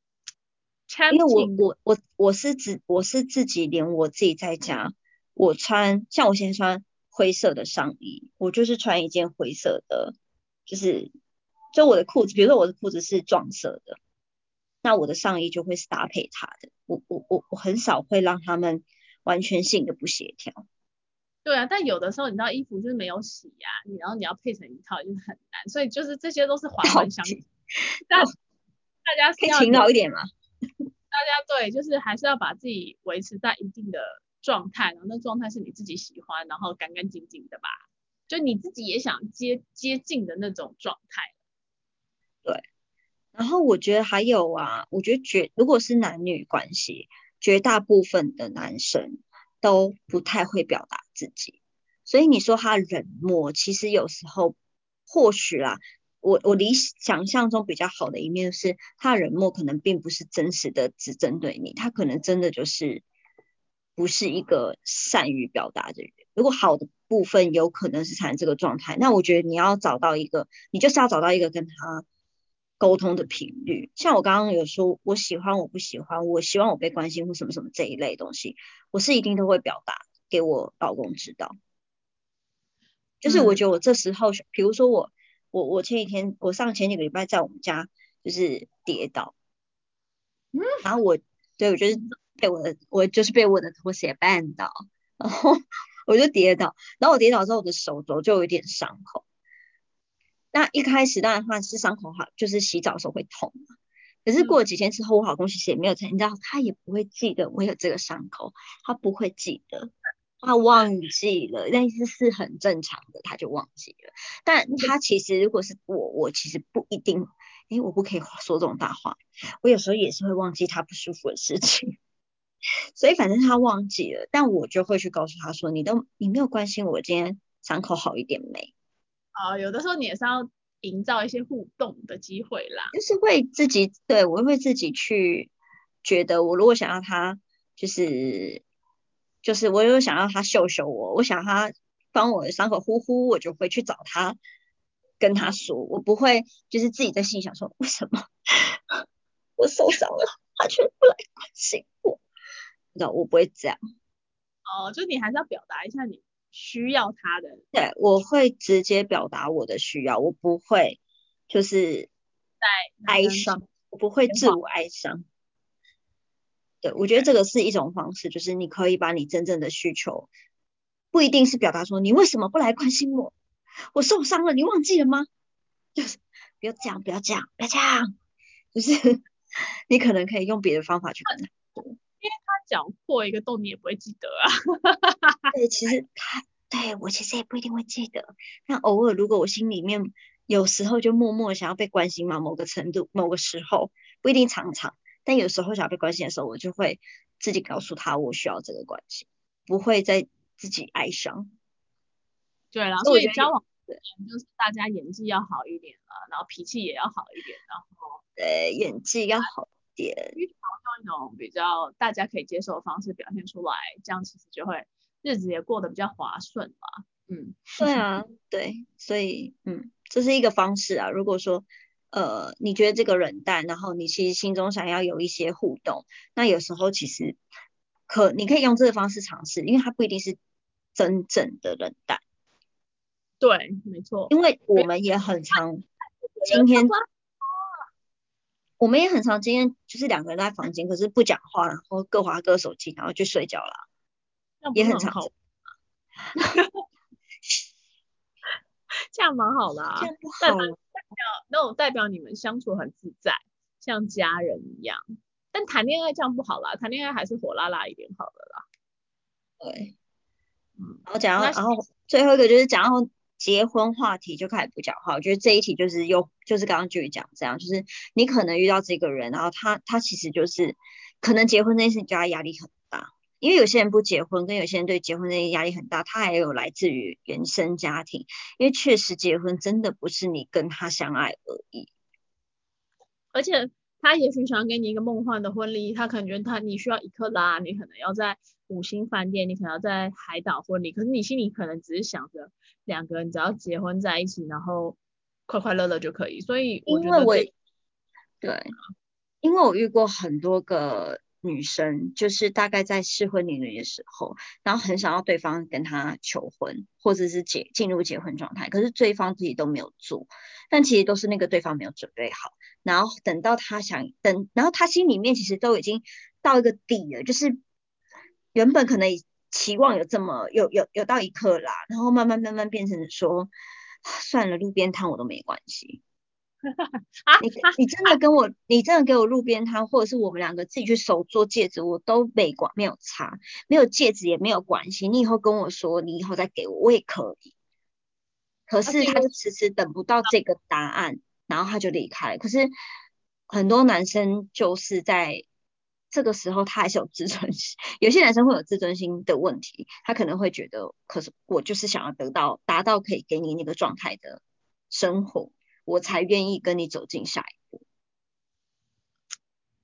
[1.11, 4.93] 因为我我我我是自我是自己连我自己在家，
[5.33, 10.13] 我穿像我现在穿灰色的上衣，我就是穿一件灰色的，
[10.65, 11.11] 就是
[11.73, 13.97] 就我的裤子，比如说我的裤子是撞色的，
[14.81, 16.69] 那我的上衣就会是搭配它的。
[16.85, 18.83] 我我我我很少会让他们
[19.23, 20.65] 完全性的不协调。
[21.43, 27.31] 对啊，但有的时候你知道衣服就是没有洗呀，你然后你要配成一套就是很难，所以就是这些都是环环相扣。
[28.07, 30.19] 但大家可以勤劳一点嘛。
[31.09, 33.99] 大家对，就是还是要把自己维持在一定的
[34.41, 37.69] 状态，然后那状态是你自己喜欢，然后干干净净的吧，
[38.27, 41.21] 就你自己也想接接近的那种状态。
[42.43, 42.61] 对，
[43.31, 49.17] 然后我觉得还有啊，我觉得绝如果是男女关系，绝大部分的男生
[49.59, 51.61] 都不太会表达自己，
[52.03, 54.55] 所以你说他冷漠，其实有时候
[55.05, 55.79] 或许啦，
[56.19, 63.03] 我我理想象中比较好的一面是，他冷漠可能并不是真实的只针对你，他可能真的就是
[63.95, 66.11] 不是一个善于表达的人。
[66.33, 72.03] 如果好的部分有可能是产生这个状态，那我觉得你要找到一个，你就是要找到一个跟他
[72.77, 73.91] 沟通的频率。
[73.95, 78.55] 像我刚刚有说，我喜欢我不喜欢，我希望我被关心或什么什么这一类东西，
[78.91, 79.93] 我是一定都会表达
[80.29, 81.55] 给我老公知道。
[83.19, 85.11] 就是我觉得我这时候，比如说我
[85.51, 87.87] 我我前几天，我上前几个礼拜在我们家
[88.23, 89.35] 就是跌倒，
[90.51, 91.17] 嗯，然后我
[91.57, 91.99] 对我就是
[92.35, 94.71] 被我的我就是被我的拖鞋绊倒，
[95.17, 95.57] 然后。
[96.07, 99.25] 我就跌倒，然后我跌倒之后，我的手肘就有点伤口。
[100.53, 103.75] 那一开始当然话是伤口好，就是洗澡的时候会痛嘛。
[104.23, 108.53] 可是过了几天之后，我老公其实也没有才，你知道，他也不会记得我有这个伤口，
[108.85, 109.91] 他不会记得，
[110.39, 114.13] 他忘记了，但是是很正常的，他就忘记了。
[114.43, 117.25] 但他其实如果是我，我其实不一定，
[117.69, 119.17] 诶，我不可以说这种大话，
[119.61, 121.97] 我有时候也是会忘记他不舒服的事情。
[122.95, 128.73] 所以反正他忘记了，但我就会去告诉他说：“你都你没有关心我今天伤口好一点没？”
[129.31, 130.49] 啊，有的时候你也是要
[130.81, 132.89] 营造一些互动的机会啦。
[132.93, 135.51] 就是会自己对我会自己去
[136.03, 137.39] 觉得，我如果想要他
[137.75, 138.63] 就是
[139.47, 141.71] 就是我有想要他秀秀我，我想他
[142.11, 144.35] 帮我的伤口呼呼，我就会去找他
[145.19, 148.25] 跟他说，我不会就是自己在心里想说为什么
[149.55, 150.25] 我受伤了，
[150.57, 152.19] 他却不来关心我。
[152.91, 153.77] 你知道我不会这样，
[154.65, 157.47] 哦，就你还是要表达一下你需要他的。
[157.71, 160.99] 对，我会直接表达我的需要，我不会
[161.47, 162.09] 就是
[162.59, 162.67] 在
[163.05, 165.23] 哀伤，我不会自我哀伤。
[166.87, 170.29] 对，我觉得这个是一种方式，就是你可以把你真正的需求，
[171.11, 173.33] 不一定是表达说你为什么不来关心我，
[173.93, 175.25] 我受伤了，你忘记了吗？
[175.93, 176.17] 就是
[176.59, 178.15] 不要这样，不要这样，不要这样，
[178.73, 178.91] 就是
[179.89, 181.51] 你可能可以用别的方法去跟他。
[182.19, 184.49] 因为他讲破一个洞，你也不会记得啊。
[185.53, 188.35] 对，其实他对我其实也不一定会记得。
[188.65, 190.13] 那偶尔，如果我心里面
[190.45, 194.95] 有时候就默默想要被关心嘛，某个程度、某个时候不一定常常，
[195.27, 197.01] 但有时候想要被关心的时候，我就会
[197.37, 199.27] 自己告诉他我需要这个关心，
[199.65, 201.51] 不会再自己哀伤。
[202.71, 209.77] 对啦，所以交往就是大家演技要好一点了，然后脾气也要好一点，然后对演技要好一。
[209.97, 210.45] 点，用
[211.01, 214.85] 一种比较大家可以接受的方式表现出来，这样其实就会
[215.23, 217.03] 日子也过得比较滑顺嘛。
[217.27, 221.09] 嗯，对啊，对，所以嗯，这是一个方式啊。
[221.09, 221.65] 如果说
[222.17, 227.35] 呃你觉得这个冷淡，然后你其实心中想要有一些互动，那有时候其实
[228.07, 230.35] 可你可以用这个方式尝试，因为它不一定是
[230.95, 232.19] 真正的冷淡。
[233.37, 235.83] 对，没错，因为我们也很常
[236.45, 236.87] 今天。
[238.79, 243.73] 我们也很常，今天就是两个人在房间，可是不讲话，然后各划各手机，然后就睡觉了，
[244.75, 245.13] 也很常。
[249.11, 250.77] 这样蛮好的啊，这样不好。
[251.09, 253.33] 代表那种代表你们相处很自在，
[253.79, 254.97] 像家人一样。
[255.51, 258.65] 但谈恋爱这样不好啦，谈恋爱还是火辣辣一点好了啦。
[259.59, 259.97] 对，
[260.77, 263.09] 嗯，然后讲到，然后最后一个就是讲到。
[263.37, 270.75] 结婚话题就开始不讲话，我觉得这一题就是又就是刚刚就讲这样，就是你可能遇到这个人，然后他他其实就是
[271.21, 272.73] 可能结婚这件事情对他压力很大，
[273.39, 278.25] 因为有些人不结婚，跟有些人对结婚那个压力很大，他还有来自于原生家庭，
[278.57, 281.89] 因为确实结婚真的不是你跟他相爱而已，
[283.31, 283.69] 而且
[284.01, 288.37] 他也许想给你一个梦幻的婚礼，他可能觉得他你需要一克拉，你可能要在。
[288.69, 292.51] 五星饭店，你可能要在海岛婚礼，可是你心里可能只是想着
[292.83, 294.97] 两个人只要结婚在一起，然后
[295.45, 296.41] 快快乐乐就可以。
[296.41, 297.33] 所以因为我，
[298.41, 298.69] 对，
[299.39, 310.27] 因为我遇过很多个女生，就是大概在适婚年龄的时候，然后很想要对方跟她求婚，或者是结进入结婚状态，可是对方自己都没有做，
[310.69, 312.53] 但其实都是那个对方没有准备好，
[312.83, 316.03] 然后等到他想等，然后他心里面其实都已经
[316.41, 317.57] 到一个底了，就是。
[318.53, 319.07] 原本可能
[319.51, 323.49] 期望有这么有有有到一刻啦，然后慢慢慢慢变成说
[324.03, 326.01] 算了，路边摊我都没关系。
[327.41, 333.37] 你你真的跟我，你真的给我路边摊，或者是我们两个自己去手做戒指，我都没管没有差，
[333.67, 335.07] 没有戒指也没有关系。
[335.07, 337.53] 你以后跟我说，你以后再给我，我也可以。
[338.65, 342.37] 可是他就迟迟等不到这个答案，然后他就离开。
[342.37, 342.69] 可是
[343.45, 345.43] 很多男生就是在。
[346.09, 354.41] 这个时候他还是有自尊心，有些男生会有自尊心的问题，他可能会觉得，可是我就是想要得到达到可以给你那个状态的
[354.89, 355.51] 生活，
[355.87, 357.81] 我才愿意跟你走进下一步。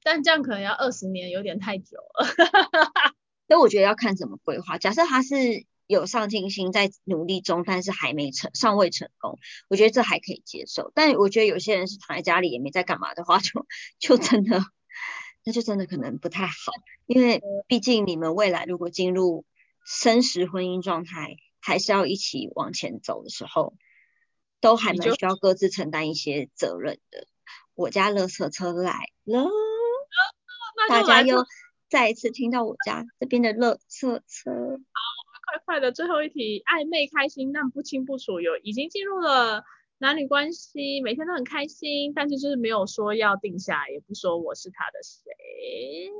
[0.04, 2.28] 但这样可能要二十年，有点太久了。
[3.48, 4.78] 所以我觉得要看怎么规划。
[4.78, 9.40] 假设他是有上进心，在努力中，但是还没成，尚未成功，
[9.70, 10.92] 我觉得这还可以接受。
[10.94, 13.66] 但我觉得有些人是躺在家里也没在干嘛的话， 就
[13.98, 14.62] 就真的，
[15.46, 16.54] 那就真的可能不太好。
[17.06, 19.46] 因为毕竟你们未来如果进入
[19.86, 23.78] 生实婚姻状态，还是要一起往前走的时候，
[24.64, 27.28] 都还蛮需要各自承担一些责任的。
[27.76, 29.48] 我家垃圾车来了，
[30.90, 31.46] 大家又。
[31.90, 35.00] 再一次听到我家这边的乐色车，好，
[35.46, 39.64] 快快的最后一题，暧昧开心但不清不楚，有已经进入了
[40.00, 46.12] 男女关系，每天都很开心，但是就是没有说要定下，也不说我是他的谁。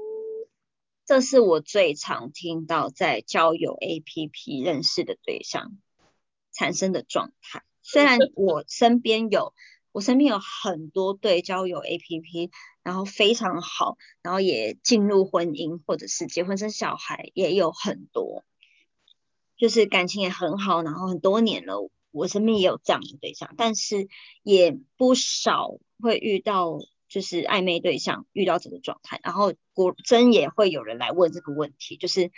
[1.08, 5.72] 这是我最常听到在交友 APP 认识的对象
[6.52, 9.54] 产生的状态，虽然我身边有。
[9.96, 12.50] 我身边有很多对交友 APP，
[12.82, 18.44] 然后非常好，然后也进入婚姻或者是结婚生小孩也有很多，
[19.56, 24.08] 就是感情也很好，然后很多年了，我身边也有这样的对象，但是
[24.42, 32.32] 也不少会遇到就是暧昧对象遇到这个状态，然后果真也会有人来问这个问题，就是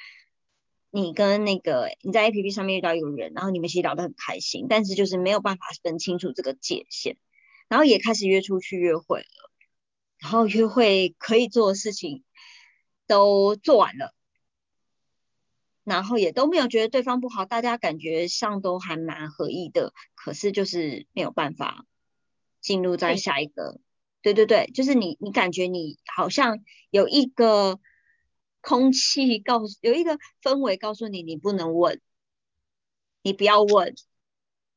[0.96, 7.18] 你跟那个你在 APP 上面遇到一个人，然后你们其实聊得很开心，但是就是没有办法分清楚这个界限。
[7.68, 9.52] 然后也开始约出去约会了，
[10.20, 12.24] 然后约会可以做的事情
[13.08, 14.16] 都做完了，
[15.84, 21.86] 然后也都没有觉得对方不好，大家感觉上都还蛮合意的，可是就是没有办法
[22.62, 23.82] 进入在下一个，
[24.22, 27.82] 对对对，就是你你感觉你好像有一个
[28.66, 32.02] 空气告诉，有一个氛围告诉你你不能问，
[33.22, 33.96] 你不要问。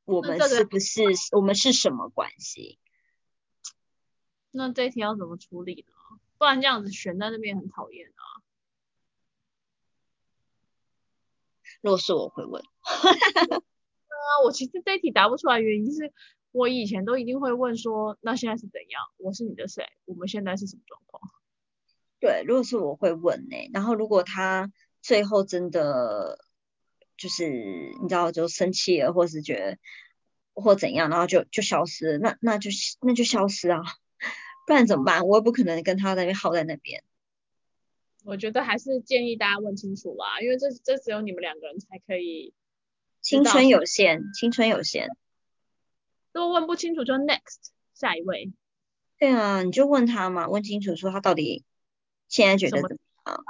[0.05, 2.79] 我们是不是我们是什么关系？
[4.51, 5.93] 那这题要怎么处理呢？
[6.39, 8.25] 不然这样子悬在那边很讨厌啊。
[11.83, 12.63] 如果是我会问。
[12.83, 16.13] 啊，我其实这题答不出来，原因是
[16.51, 19.03] 我以前都一定会问说，那现在是怎样？
[19.19, 19.87] 我是你的谁？
[20.07, 21.23] 我们现在是什么状况？
[22.21, 24.71] 对，如果是我会问呢，然后如果他
[25.03, 26.39] 最后真的。
[27.21, 27.49] 就是
[28.01, 29.79] 你知道，就生气了，或是觉得
[30.55, 32.19] 或怎样，然后就就消失了。
[32.19, 33.81] 那那就那就消失啊，
[34.69, 35.27] 不然怎么办？
[35.27, 37.03] 我也不可能跟他那边耗在那边。
[38.25, 42.55] 我觉得还是建议大家问清楚吧，因为这这只有你们两个人才可以。
[43.21, 45.09] 青春有限，青春有限。
[46.33, 48.53] 如果问不清楚，就 next 下一位。
[49.19, 51.65] 对啊，你就问他嘛，问清楚说他到底
[52.29, 53.45] 现在觉得怎么样。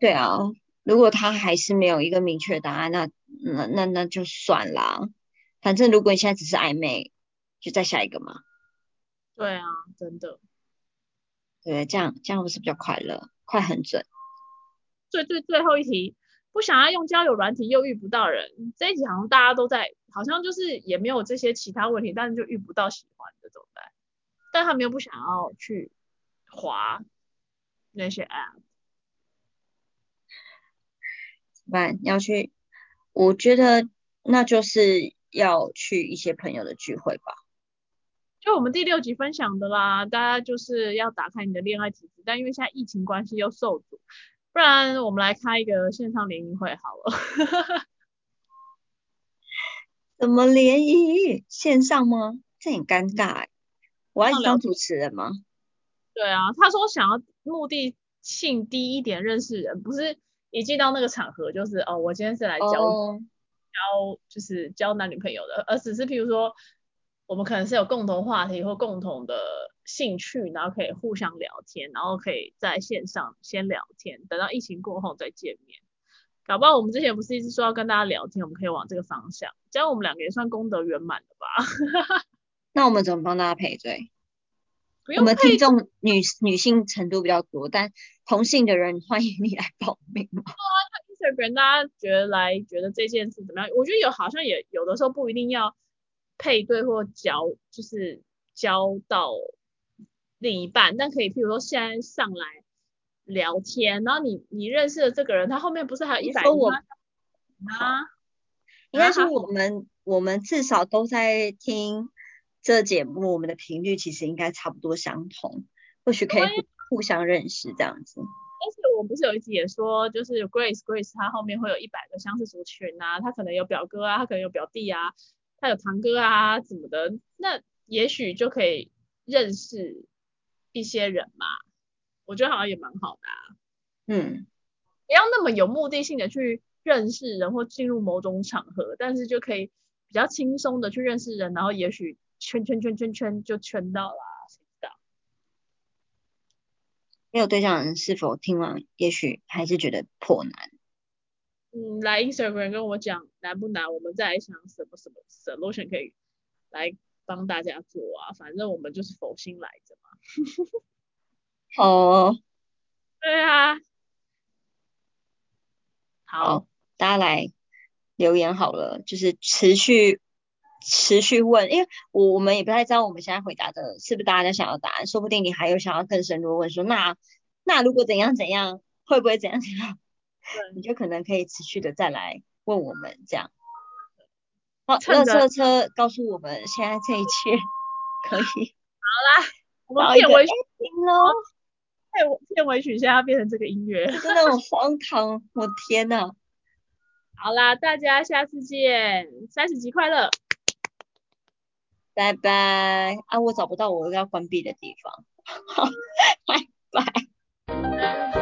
[0.00, 0.38] 对啊。
[0.84, 3.10] 如果他还是没有一个明确答案，那
[3.44, 5.10] 那那那就算啦。
[5.60, 7.12] 反正如果你现在只是暧昧，
[7.60, 8.40] 就再下一个嘛。
[9.36, 9.66] 对啊，
[9.98, 10.40] 真的。
[11.62, 14.06] 对，这样这样不是比较快乐，快很准。
[15.10, 16.16] 最最最后一题，
[16.52, 18.48] 不想要用交友软体又遇不到人，
[18.78, 23.84] 这一题好像大家都在，好像就是也没有这些其他问题，但是就遇不到喜欢的怎么办？
[24.54, 25.92] 但他们又不想要去
[26.50, 27.02] 滑
[27.92, 28.60] 那些 app。
[31.70, 32.50] 办要去，
[33.12, 33.88] 我觉得
[34.22, 37.34] 那就是要去一些朋友的聚会吧。
[38.40, 44.00] 就我们第六集分享的啦，大家就是要打开你的恋爱体质，但因为现在疫情关系又受阻，
[44.52, 47.12] 不然我们来开一个线上联谊会好了。
[50.16, 51.44] 怎么联谊？
[51.48, 52.40] 线上吗？
[52.58, 53.46] 这很尴尬。
[54.12, 55.32] 我要当主持人吗？
[56.18, 60.18] 对啊，他说想要目的性低一点认识人，不是。
[60.50, 63.18] 一进到那个场合，就是哦，我今天是来交交，
[64.30, 66.54] 就是交男女朋友的，而只是譬如说，
[67.26, 69.38] 我们可能是有共同话题或共同的
[69.84, 75.80] 兴趣，然后可以互相聊天，然后可以在线上先聊天，等到疫情过后再见面。
[76.46, 82.24] 搞不好我们之前不是一直说要跟大家聊天，我们可以往这个方向，这样我们两个也算功德圆满了吧？
[82.72, 84.10] 那我们怎么帮大家赔罪？
[85.16, 87.90] 我们听众女女性程度比较多，但
[88.26, 90.28] 同性的人欢迎你来报名。
[90.34, 90.52] 啊
[91.08, 93.70] ，Instagram 大家觉得来觉得这件事怎么样？
[93.74, 95.74] 我觉得有好像也有的时候不一定要
[96.36, 98.22] 配对或交，就是
[98.54, 99.32] 交到
[100.36, 102.46] 另一半，但可以譬如说现在上来
[103.24, 106.82] 聊天，然后你你认识的这个人，他后面不是还有一百我啊？
[108.90, 112.10] 应该说我们我们至少都在听。
[112.62, 115.64] 这节目我们的频率其实应该差不多相同，
[116.04, 116.48] 或许可以
[116.90, 118.20] 互相认识这样子。
[118.20, 125.14] 而且我们不是有一集也说，就是 Grace Grace 她后面会有一百个相似族群啊，她可能有表哥啊，她可能有表弟啊，
[125.60, 128.90] 她有堂哥啊怎么的，那也许就可以
[129.24, 130.04] 认识
[130.72, 131.46] 一些人嘛。
[132.26, 133.56] 我觉得好像也蛮好的啊。
[134.06, 134.46] 嗯，
[135.06, 139.66] 不要那么有目的性的去认识人或进入某种场合，但是就可以
[140.08, 142.18] 比较轻松的去认识人，然后也许
[142.48, 144.16] 圈圈圈圈圈就圈到了，
[144.48, 144.98] 谁知道？
[147.30, 150.70] 没有对象的人是否听完，也许还是觉得颇难。
[151.72, 156.14] 嗯，来 Instagram 跟我讲难不难，我们再来想什么什么 solution 可以
[156.70, 156.96] 来
[157.26, 160.08] 帮大家做啊，反正我们就是佛心来着嘛。
[161.84, 162.38] 哦，
[163.20, 163.74] 对啊，
[166.24, 167.52] 好，好，大家来
[168.16, 170.22] 留言好了，就是持续
[170.80, 177.16] 持续问，因为我我们也不太知道我们现在回答的是不是大家想要答案，说不定你还有想要更深入问说，那
[177.64, 179.98] 那如果怎样怎样，会不会怎样怎样？
[180.74, 183.50] 你就可能可以持续的再来问我们这样。
[184.86, 187.50] 好，趁着热车车告诉我们现在这一切
[188.30, 189.48] 可以好啦
[189.86, 190.52] 我们到一个片尾曲
[191.06, 191.34] 喽，
[192.12, 194.06] 片尾片尾曲现在要变成这个音乐。
[194.22, 196.30] 真的很荒唐，我天呐！
[197.36, 200.30] 好啦，大家下次见，三十集快乐。
[202.18, 205.24] 拜拜，啊，我找不到我要关闭的地方。
[206.44, 206.56] 拜
[206.90, 208.37] 拜。